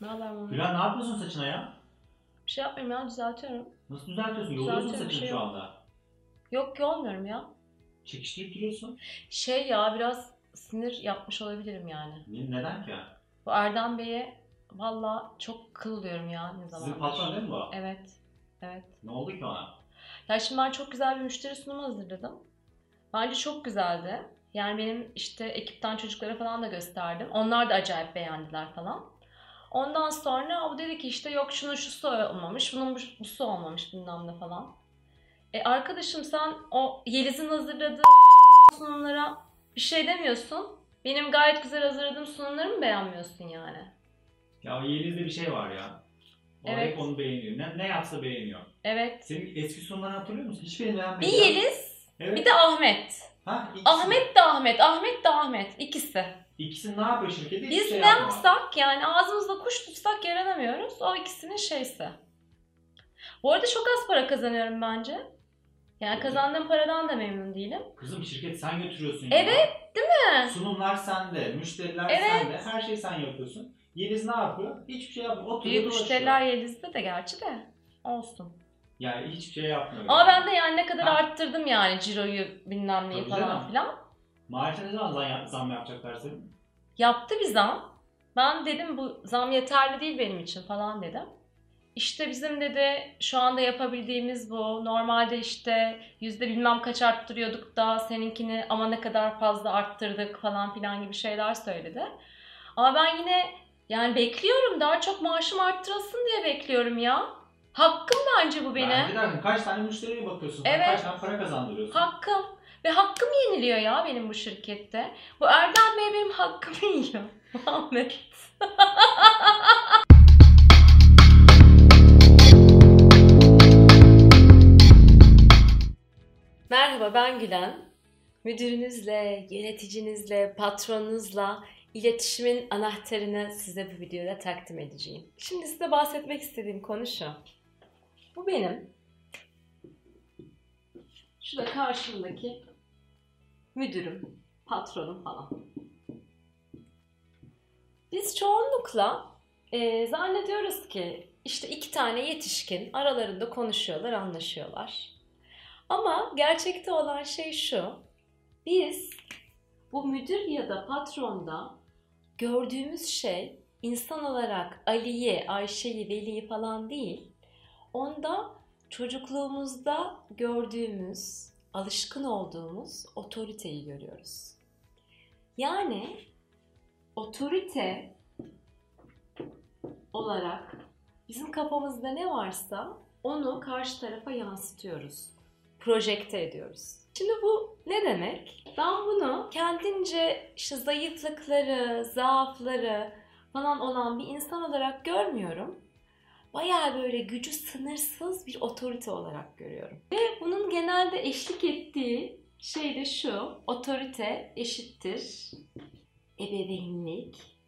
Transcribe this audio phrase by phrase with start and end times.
[0.00, 0.50] Ne haber Muhammed?
[0.50, 1.72] Gülen ne yapıyorsun saçına ya?
[2.46, 3.68] Bir şey yapmıyorum ya düzeltiyorum.
[3.90, 4.54] Nasıl düzeltiyorsun?
[4.54, 5.42] Yoluyorsun Düzeltiyorum, bir saçını şey şu yok.
[5.42, 5.70] anda.
[6.50, 7.44] Yok ki olmuyorum ya.
[8.04, 8.98] Çekiştirip duruyorsun.
[9.30, 12.14] Şey ya biraz sinir yapmış olabilirim yani.
[12.26, 12.94] Ne- Neden ki?
[13.46, 14.34] Bu Erdem Bey'e
[14.72, 16.84] valla çok kılıyorum ya ne zaman.
[16.84, 17.62] Sizin patron değil mi bu?
[17.72, 18.00] Evet.
[18.62, 18.84] Evet.
[19.02, 19.68] Ne oldu ki ona?
[20.28, 22.38] Ya şimdi ben çok güzel bir müşteri sunumu hazırladım.
[23.14, 24.22] Bence çok güzeldi.
[24.54, 27.28] Yani benim işte ekipten çocuklara falan da gösterdim.
[27.32, 29.04] Onlar da acayip beğendiler falan.
[29.70, 34.26] Ondan sonra o dedi ki işte yok şunun şusu olmamış, bunun bu- busu olmamış bilmem
[34.26, 34.76] ne falan.
[35.54, 38.02] E arkadaşım sen o Yeliz'in hazırladığı
[38.78, 39.38] sunumlara
[39.76, 40.66] bir şey demiyorsun.
[41.04, 43.78] Benim gayet güzel hazırladığım sunumlarımı beğenmiyorsun yani.
[44.62, 46.02] Ya Yeliz'de bir şey var ya.
[46.64, 46.92] O Evet.
[46.92, 47.58] hep onu beğeniyor.
[47.58, 48.60] Ne, ne yapsa beğeniyor.
[48.84, 49.24] Evet.
[49.26, 50.62] Senin eski sunumlarını hatırlıyor musun?
[50.62, 51.30] Hiçbirini Bir beğenmedim.
[51.44, 52.38] Yeliz, Evet.
[52.38, 53.30] bir de Ahmet.
[53.50, 53.88] Ha, ikisi.
[53.88, 55.74] Ahmet de Ahmet, Ahmet de Ahmet.
[55.78, 56.24] İkisi.
[56.58, 57.56] İkisi ne yapıyor şirkette?
[57.66, 58.30] Hiçbir Biz şey ne yapmıyor.
[58.30, 61.02] yapsak yani ağzımızda kuş tutsak yaranamıyoruz.
[61.02, 62.08] O ikisinin şeysi.
[63.42, 65.18] Bu arada çok az para kazanıyorum bence.
[66.00, 67.82] Yani kazandığım paradan da memnun değilim.
[67.96, 70.50] Kızım şirket sen götürüyorsun Evet, değil mi?
[70.50, 72.22] Sunumlar sende, müşteriler Evet.
[72.30, 73.76] sende, her şeyi sen yapıyorsun.
[73.94, 74.88] Yeliz ne yapıyor?
[74.88, 75.50] Hiçbir şey yapmıyor.
[75.56, 77.66] Oturuyor Büyük müşteriler Yeliz'de de gerçi de.
[78.04, 78.52] Olsun.
[79.00, 80.04] Yani hiçbir şey yapmıyor.
[80.08, 81.10] Ama ben de yani ne kadar Ha.
[81.14, 83.68] arttırdım yani ciroyu bilmem neyi Tabii falan canım.
[83.68, 83.96] filan.
[84.48, 86.52] Maaşına ne zaman zam, zam yapacaklar senin?
[86.98, 88.00] Yaptı bir zam.
[88.36, 91.22] Ben dedim bu zam yeterli değil benim için falan dedim.
[91.96, 94.84] İşte bizim dedi şu anda yapabildiğimiz bu.
[94.84, 101.02] Normalde işte yüzde bilmem kaç arttırıyorduk da seninkini ama ne kadar fazla arttırdık falan filan
[101.02, 102.02] gibi şeyler söyledi.
[102.76, 103.44] Ama ben yine
[103.88, 107.39] yani bekliyorum daha çok maaşım arttırılsın diye bekliyorum ya.
[107.72, 108.90] Hakkım bence bu benim.
[108.90, 110.64] Bence de kaç tane müşteriye bakıyorsun?
[110.64, 110.86] Evet.
[110.86, 111.94] Kaç tane para kazandırıyorsun?
[111.94, 112.46] Hakkım.
[112.84, 115.14] Ve hakkım yeniliyor ya benim bu şirkette.
[115.40, 117.22] Bu Erdem Bey benim hakkımı yiyor.
[117.66, 118.18] Ahmet.
[126.70, 127.90] Merhaba ben Gülen.
[128.44, 131.64] Müdürünüzle, yöneticinizle, patronunuzla
[131.94, 135.22] iletişimin anahtarını size bu videoda takdim edeceğim.
[135.36, 137.24] Şimdi size bahsetmek istediğim konu şu.
[138.40, 138.94] Bu benim
[141.40, 142.62] şu da karşımdaki
[143.74, 145.50] müdürüm, patronum falan.
[148.12, 149.26] Biz çoğunlukla
[149.72, 155.12] e, zannediyoruz ki işte iki tane yetişkin aralarında konuşuyorlar, anlaşıyorlar.
[155.88, 157.92] Ama gerçekte olan şey şu.
[158.66, 159.10] Biz
[159.92, 161.74] bu müdür ya da patronda
[162.38, 167.29] gördüğümüz şey insan olarak Ali'yi, Ayşe'yi, Veli'yi falan değil.
[167.92, 168.50] Onda
[168.90, 174.54] çocukluğumuzda gördüğümüz, alışkın olduğumuz otoriteyi görüyoruz.
[175.56, 176.16] Yani
[177.16, 178.14] otorite
[180.12, 180.76] olarak
[181.28, 185.30] bizim kafamızda ne varsa onu karşı tarafa yansıtıyoruz.
[185.78, 186.96] Projekte ediyoruz.
[187.14, 188.64] Şimdi bu ne demek?
[188.78, 193.12] Ben bunu kendince işte zayıflıkları, zaafları
[193.52, 195.80] falan olan bir insan olarak görmüyorum
[196.54, 200.00] bayağı böyle gücü sınırsız bir otorite olarak görüyorum.
[200.12, 203.62] Ve bunun genelde eşlik ettiği şey de şu.
[203.66, 205.50] Otorite eşittir
[206.38, 207.60] ebeveynlik.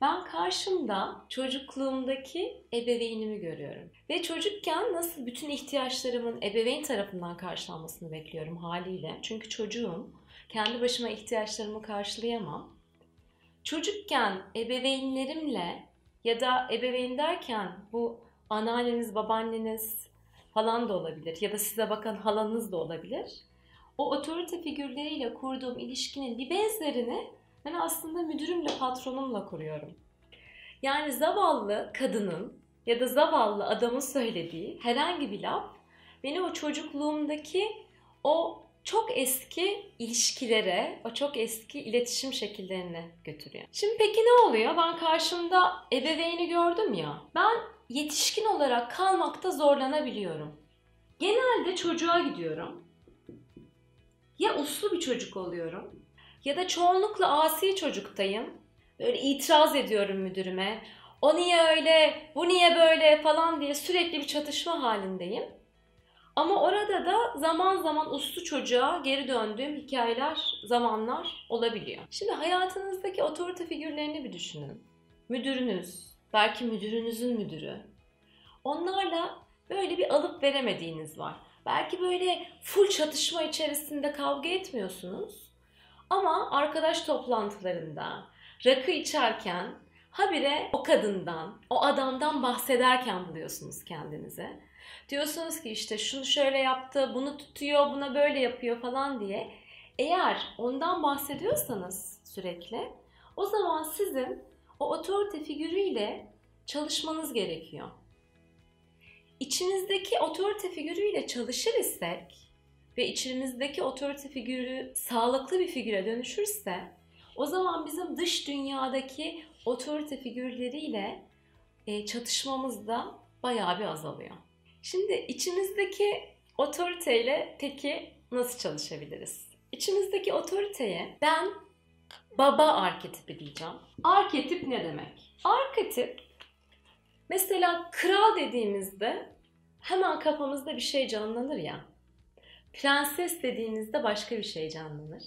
[0.00, 3.90] Ben karşımda çocukluğumdaki ebeveynimi görüyorum.
[4.10, 9.18] Ve çocukken nasıl bütün ihtiyaçlarımın ebeveyn tarafından karşılanmasını bekliyorum haliyle.
[9.22, 10.10] Çünkü çocuğum.
[10.48, 12.76] Kendi başıma ihtiyaçlarımı karşılayamam.
[13.64, 15.93] Çocukken ebeveynlerimle
[16.24, 18.20] ya da ebeveyn derken bu
[18.50, 20.08] anneanneniz, babaanneniz
[20.54, 23.40] falan da olabilir ya da size bakan halanız da olabilir.
[23.98, 27.30] O otorite figürleriyle kurduğum ilişkinin bir benzerini
[27.64, 29.94] ben aslında müdürümle, patronumla kuruyorum.
[30.82, 35.64] Yani zavallı kadının ya da zavallı adamın söylediği herhangi bir laf
[36.24, 37.68] beni o çocukluğumdaki
[38.24, 43.64] o çok eski ilişkilere, o çok eski iletişim şekillerine götürüyor.
[43.72, 44.76] Şimdi peki ne oluyor?
[44.76, 47.22] Ben karşımda ebeveyni gördüm ya.
[47.34, 47.56] Ben
[47.88, 50.60] yetişkin olarak kalmakta zorlanabiliyorum.
[51.18, 52.84] Genelde çocuğa gidiyorum.
[54.38, 56.04] Ya uslu bir çocuk oluyorum
[56.44, 58.50] ya da çoğunlukla asi çocuktayım.
[58.98, 60.84] Böyle itiraz ediyorum müdürüme.
[61.22, 65.44] O niye öyle, bu niye böyle falan diye sürekli bir çatışma halindeyim.
[66.36, 72.02] Ama orada da zaman zaman uslu çocuğa geri döndüğüm hikayeler, zamanlar olabiliyor.
[72.10, 74.84] Şimdi hayatınızdaki otorite figürlerini bir düşünün.
[75.28, 77.80] Müdürünüz, belki müdürünüzün müdürü.
[78.64, 79.38] Onlarla
[79.70, 81.34] böyle bir alıp veremediğiniz var.
[81.66, 85.54] Belki böyle full çatışma içerisinde kavga etmiyorsunuz.
[86.10, 88.24] Ama arkadaş toplantılarında,
[88.66, 89.66] rakı içerken
[90.10, 94.60] habire o kadından, o adamdan bahsederken buluyorsunuz kendinizi.
[95.08, 99.50] Diyorsunuz ki işte şunu şöyle yaptı, bunu tutuyor, buna böyle yapıyor falan diye.
[99.98, 102.92] Eğer ondan bahsediyorsanız sürekli
[103.36, 104.42] o zaman sizin
[104.80, 106.26] o otorite figürüyle
[106.66, 107.90] çalışmanız gerekiyor.
[109.40, 112.50] İçinizdeki otorite figürüyle çalışır isek
[112.98, 116.80] ve içimizdeki otorite figürü sağlıklı bir figüre dönüşürse
[117.36, 121.22] o zaman bizim dış dünyadaki otorite figürleriyle
[121.86, 124.36] e, çatışmamız da bayağı bir azalıyor.
[124.84, 126.24] Şimdi içimizdeki
[126.58, 129.48] otoriteyle peki nasıl çalışabiliriz?
[129.72, 131.48] İçimizdeki otoriteye ben
[132.38, 133.74] baba arketipi diyeceğim.
[134.04, 135.36] Arketip ne demek?
[135.44, 136.20] Arketip
[137.28, 139.28] mesela kral dediğimizde
[139.80, 141.84] hemen kafamızda bir şey canlanır ya.
[142.72, 145.22] Prenses dediğinizde başka bir şey canlanır.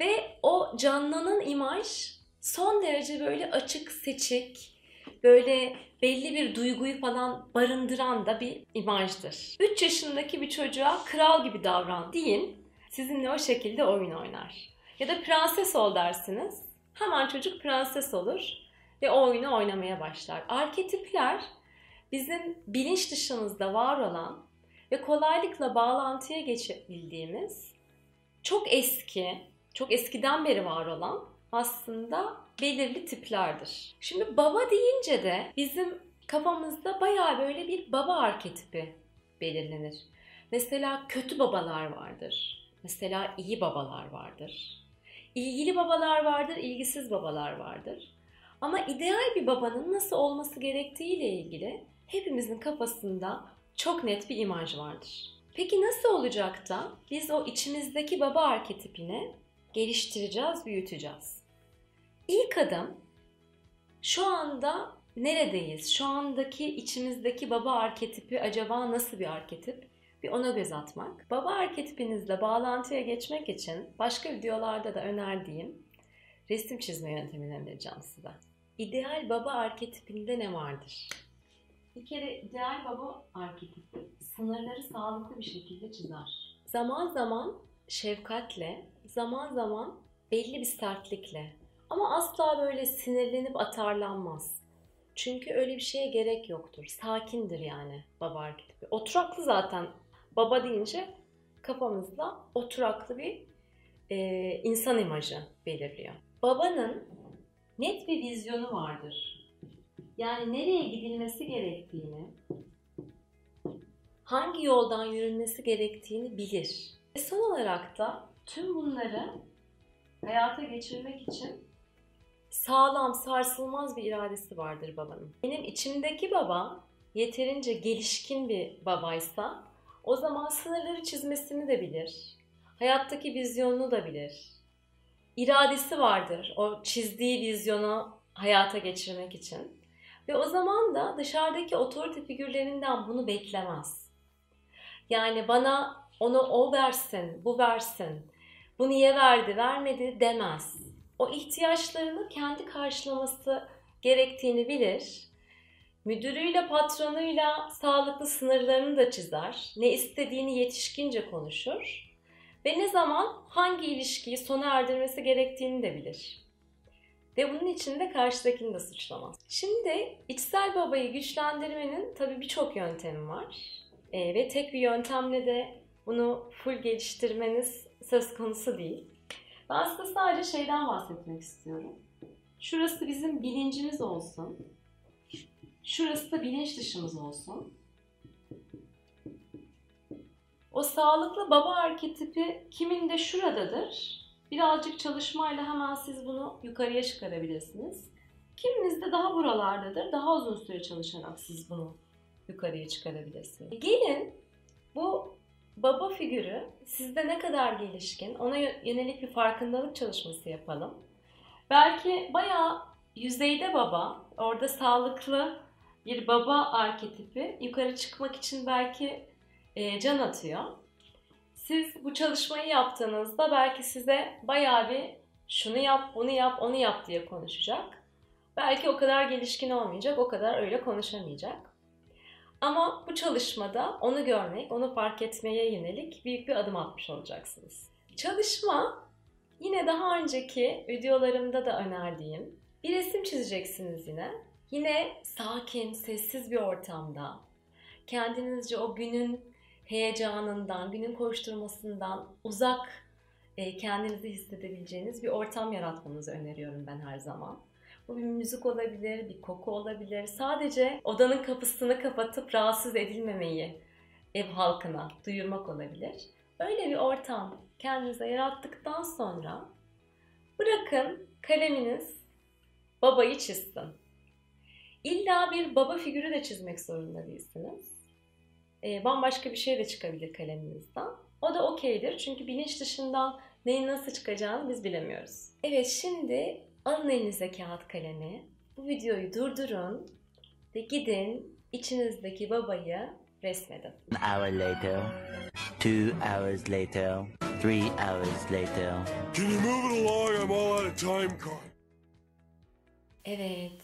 [0.00, 4.79] Ve o canlanan imaj son derece böyle açık, seçik,
[5.24, 9.56] böyle belli bir duyguyu falan barındıran da bir imajdır.
[9.60, 14.70] 3 yaşındaki bir çocuğa kral gibi davran deyin, sizinle o şekilde oyun oynar.
[14.98, 16.62] Ya da prenses ol dersiniz,
[16.94, 18.40] hemen çocuk prenses olur
[19.02, 20.42] ve o oyunu oynamaya başlar.
[20.48, 21.40] Arketipler
[22.12, 24.46] bizim bilinç dışımızda var olan
[24.92, 27.72] ve kolaylıkla bağlantıya geçebildiğimiz
[28.42, 29.38] çok eski,
[29.74, 33.96] çok eskiden beri var olan aslında belirli tiplerdir.
[34.00, 38.94] Şimdi baba deyince de bizim kafamızda bayağı böyle bir baba arketipi
[39.40, 39.96] belirlenir.
[40.52, 42.66] Mesela kötü babalar vardır.
[42.82, 44.80] Mesela iyi babalar vardır.
[45.34, 48.14] İlgili babalar vardır, ilgisiz babalar vardır.
[48.60, 53.44] Ama ideal bir babanın nasıl olması gerektiği ile ilgili hepimizin kafasında
[53.76, 55.30] çok net bir imaj vardır.
[55.54, 59.30] Peki nasıl olacak da biz o içimizdeki baba arketipini
[59.72, 61.39] geliştireceğiz, büyüteceğiz?
[62.30, 62.96] İlk adım
[64.02, 65.92] şu anda neredeyiz?
[65.92, 69.88] Şu andaki içimizdeki baba arketipi acaba nasıl bir arketip?
[70.22, 71.30] Bir ona göz atmak.
[71.30, 75.82] Baba arketipinizle bağlantıya geçmek için başka videolarda da önerdiğim
[76.50, 78.30] resim çizme yöntemini önereceğim size.
[78.78, 81.08] İdeal baba arketipinde ne vardır?
[81.96, 83.98] Bir kere ideal baba arketipi
[84.36, 86.58] sınırları sağlıklı bir şekilde çizer.
[86.66, 90.00] Zaman zaman şefkatle, zaman zaman
[90.32, 91.59] belli bir sertlikle
[91.90, 94.60] ama asla böyle sinirlenip atarlanmaz.
[95.14, 96.86] Çünkü öyle bir şeye gerek yoktur.
[96.86, 98.86] Sakindir yani baba arketipi.
[98.90, 99.86] Oturaklı zaten
[100.36, 101.08] baba deyince
[101.62, 103.42] kafamızda oturaklı bir
[104.10, 104.16] e,
[104.64, 106.14] insan imajı belirliyor.
[106.42, 107.04] Babanın
[107.78, 109.46] net bir vizyonu vardır.
[110.16, 112.26] Yani nereye gidilmesi gerektiğini,
[114.24, 116.94] hangi yoldan yürünmesi gerektiğini bilir.
[117.16, 119.30] Ve son olarak da tüm bunları
[120.24, 121.69] hayata geçirmek için
[122.50, 125.34] sağlam, sarsılmaz bir iradesi vardır babanın.
[125.42, 129.62] Benim içimdeki baba yeterince gelişkin bir babaysa
[130.04, 132.36] o zaman sınırları çizmesini de bilir.
[132.78, 134.50] Hayattaki vizyonunu da bilir.
[135.36, 139.80] İradesi vardır o çizdiği vizyonu hayata geçirmek için.
[140.28, 144.10] Ve o zaman da dışarıdaki otorite figürlerinden bunu beklemez.
[145.10, 148.26] Yani bana onu o versin, bu versin,
[148.78, 150.89] bu niye verdi, vermedi demez.
[151.20, 153.68] O ihtiyaçlarını kendi karşılaması
[154.02, 155.22] gerektiğini bilir.
[156.04, 159.72] Müdürüyle, patronuyla sağlıklı sınırlarını da çizer.
[159.76, 162.10] Ne istediğini yetişkince konuşur.
[162.66, 166.46] Ve ne zaman hangi ilişkiyi sona erdirmesi gerektiğini de bilir.
[167.36, 169.38] Ve bunun için de karşıdakini de suçlamaz.
[169.48, 173.56] Şimdi içsel babayı güçlendirmenin tabii birçok yöntemi var.
[174.12, 175.68] E, ve tek bir yöntemle de
[176.06, 179.09] bunu full geliştirmeniz söz konusu değil.
[179.70, 181.98] Ben size sadece şeyden bahsetmek istiyorum.
[182.58, 184.66] Şurası bizim bilincimiz olsun.
[185.82, 187.74] Şurası da bilinç dışımız olsun.
[190.72, 194.20] O sağlıklı baba arketipi kiminde şuradadır.
[194.50, 198.10] Birazcık çalışmayla hemen siz bunu yukarıya çıkarabilirsiniz.
[198.56, 200.12] Kiminizde daha buralardadır.
[200.12, 201.96] Daha uzun süre çalışarak siz bunu
[202.48, 203.80] yukarıya çıkarabilirsiniz.
[203.80, 204.34] Gelin
[204.94, 205.39] bu
[205.82, 210.94] baba figürü sizde ne kadar gelişkin ona yönelik bir farkındalık çalışması yapalım.
[211.70, 212.78] Belki bayağı
[213.16, 215.60] yüzeyde baba, orada sağlıklı
[216.06, 219.24] bir baba arketipi yukarı çıkmak için belki
[219.76, 220.64] e, can atıyor.
[221.54, 225.10] Siz bu çalışmayı yaptığınızda belki size bayağı bir
[225.48, 228.02] şunu yap, bunu yap, onu yap diye konuşacak.
[228.56, 231.69] Belki o kadar gelişkin olmayacak, o kadar öyle konuşamayacak.
[232.60, 237.90] Ama bu çalışmada onu görmek, onu fark etmeye yönelik büyük bir adım atmış olacaksınız.
[238.16, 239.08] Çalışma
[239.60, 244.30] yine daha önceki videolarımda da önerdiğim Bir resim çizeceksiniz yine.
[244.70, 247.40] Yine sakin, sessiz bir ortamda.
[248.06, 249.40] Kendinizce o günün
[249.84, 253.10] heyecanından, günün koşturmasından uzak
[253.56, 257.60] e, kendinizi hissedebileceğiniz bir ortam yaratmanızı öneriyorum ben her zaman.
[258.10, 260.26] Bu bir müzik olabilir, bir koku olabilir.
[260.26, 263.80] Sadece odanın kapısını kapatıp rahatsız edilmemeyi
[264.34, 266.14] ev halkına duyurmak olabilir.
[266.58, 269.68] Öyle bir ortam kendinize yarattıktan sonra
[270.58, 272.22] bırakın kaleminiz
[273.02, 273.88] babayı çizsin.
[275.04, 277.92] İlla bir baba figürü de çizmek zorunda değilsiniz.
[278.84, 281.08] E, bambaşka bir şey de çıkabilir kaleminizden.
[281.42, 285.48] O da okeydir çünkü bilinç dışından neyin nasıl çıkacağını biz bilemiyoruz.
[285.64, 288.44] Evet şimdi alın elinize kağıt kalemi.
[288.76, 290.06] Bu videoyu durdurun
[290.74, 293.10] ve gidin içinizdeki babayı
[293.44, 293.92] resmedin.
[294.10, 295.00] An hour later,
[295.80, 297.24] two hours later,
[297.62, 298.94] three hours later.
[299.34, 300.42] Can you move it along?
[300.42, 301.70] I'm all out of time card.
[303.24, 303.80] Evet,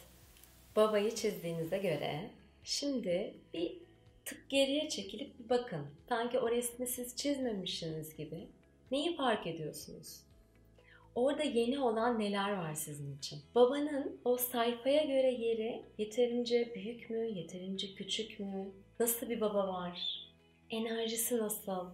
[0.77, 2.31] babayı çizdiğinize göre
[2.65, 3.79] şimdi bir
[4.25, 5.87] tık geriye çekilip bir bakın.
[6.09, 8.49] Sanki o resmi siz çizmemişsiniz gibi.
[8.91, 10.21] Neyi fark ediyorsunuz?
[11.17, 13.39] Orada yeni olan neler var sizin için?
[13.55, 18.71] Babanın o sayfaya göre yeri yeterince büyük mü, yeterince küçük mü?
[19.01, 20.27] Nasıl bir baba var?
[20.71, 21.87] Enerjisi nasıl?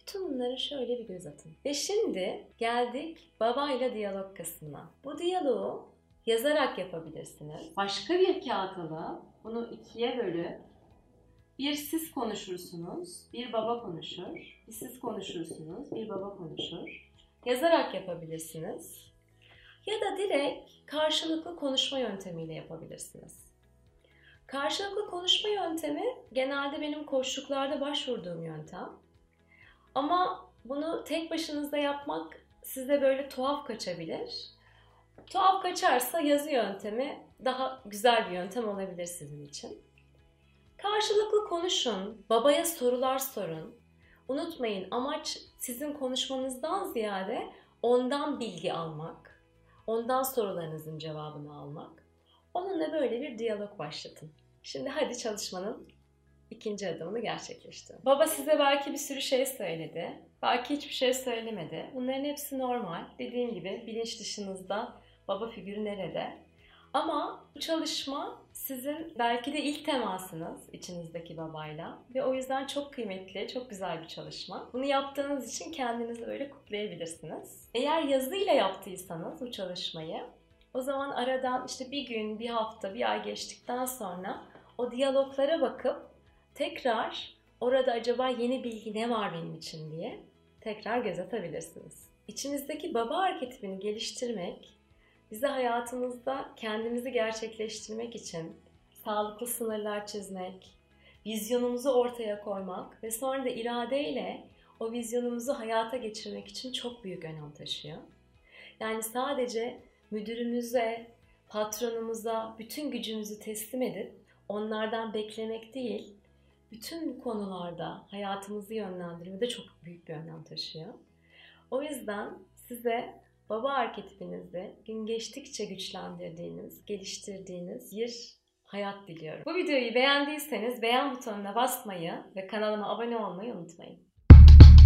[0.00, 1.52] Bütün bunları şöyle bir göz atın.
[1.64, 4.90] Ve şimdi geldik babayla diyalog kısmına.
[5.04, 5.88] Bu diyaloğu
[6.26, 7.76] yazarak yapabilirsiniz.
[7.76, 10.60] Başka bir kağıt alıp bunu ikiye bölüp
[11.58, 14.62] bir siz konuşursunuz, bir baba konuşur.
[14.66, 17.13] Bir siz konuşursunuz, bir baba konuşur.
[17.44, 19.12] Yazarak yapabilirsiniz.
[19.86, 23.44] Ya da direkt karşılıklı konuşma yöntemiyle yapabilirsiniz.
[24.46, 28.90] Karşılıklı konuşma yöntemi genelde benim koştuklarda başvurduğum yöntem.
[29.94, 34.50] Ama bunu tek başınızda yapmak size böyle tuhaf kaçabilir.
[35.26, 39.82] Tuhaf kaçarsa yazı yöntemi daha güzel bir yöntem olabilir sizin için.
[40.76, 43.83] Karşılıklı konuşun, babaya sorular sorun.
[44.28, 47.52] Unutmayın amaç sizin konuşmanızdan ziyade
[47.82, 49.44] ondan bilgi almak,
[49.86, 52.04] ondan sorularınızın cevabını almak.
[52.54, 54.32] Onunla böyle bir diyalog başlatın.
[54.62, 55.88] Şimdi hadi çalışmanın
[56.50, 58.00] ikinci adımını gerçekleştirin.
[58.04, 60.22] Baba size belki bir sürü şey söyledi.
[60.42, 61.90] Belki hiçbir şey söylemedi.
[61.94, 63.04] Bunların hepsi normal.
[63.18, 66.38] Dediğim gibi bilinç dışınızda baba figürü nerede?
[66.92, 73.48] Ama bu çalışma sizin belki de ilk temasınız içinizdeki babayla ve o yüzden çok kıymetli,
[73.48, 74.70] çok güzel bir çalışma.
[74.72, 77.68] Bunu yaptığınız için kendinizi böyle kutlayabilirsiniz.
[77.74, 80.22] Eğer yazıyla yaptıysanız bu çalışmayı
[80.74, 84.42] o zaman aradan işte bir gün, bir hafta, bir ay geçtikten sonra
[84.78, 85.96] o diyaloglara bakıp
[86.54, 90.20] tekrar orada acaba yeni bilgi ne var benim için diye
[90.60, 92.08] tekrar göz atabilirsiniz.
[92.28, 94.74] İçinizdeki baba arketipini geliştirmek
[95.34, 98.56] bize hayatımızda kendimizi gerçekleştirmek için
[99.04, 100.76] sağlıklı sınırlar çizmek,
[101.26, 104.44] vizyonumuzu ortaya koymak ve sonra da iradeyle
[104.80, 107.98] o vizyonumuzu hayata geçirmek için çok büyük önem taşıyor.
[108.80, 111.10] Yani sadece müdürümüze,
[111.48, 114.12] patronumuza bütün gücümüzü teslim edip
[114.48, 116.14] onlardan beklemek değil,
[116.72, 120.94] bütün konularda hayatımızı yönlendirmede çok büyük bir önem taşıyor.
[121.70, 122.38] O yüzden
[122.68, 129.42] size baba arketipinizi gün geçtikçe güçlendirdiğiniz, geliştirdiğiniz bir hayat diliyorum.
[129.46, 134.03] Bu videoyu beğendiyseniz beğen butonuna basmayı ve kanalıma abone olmayı unutmayın.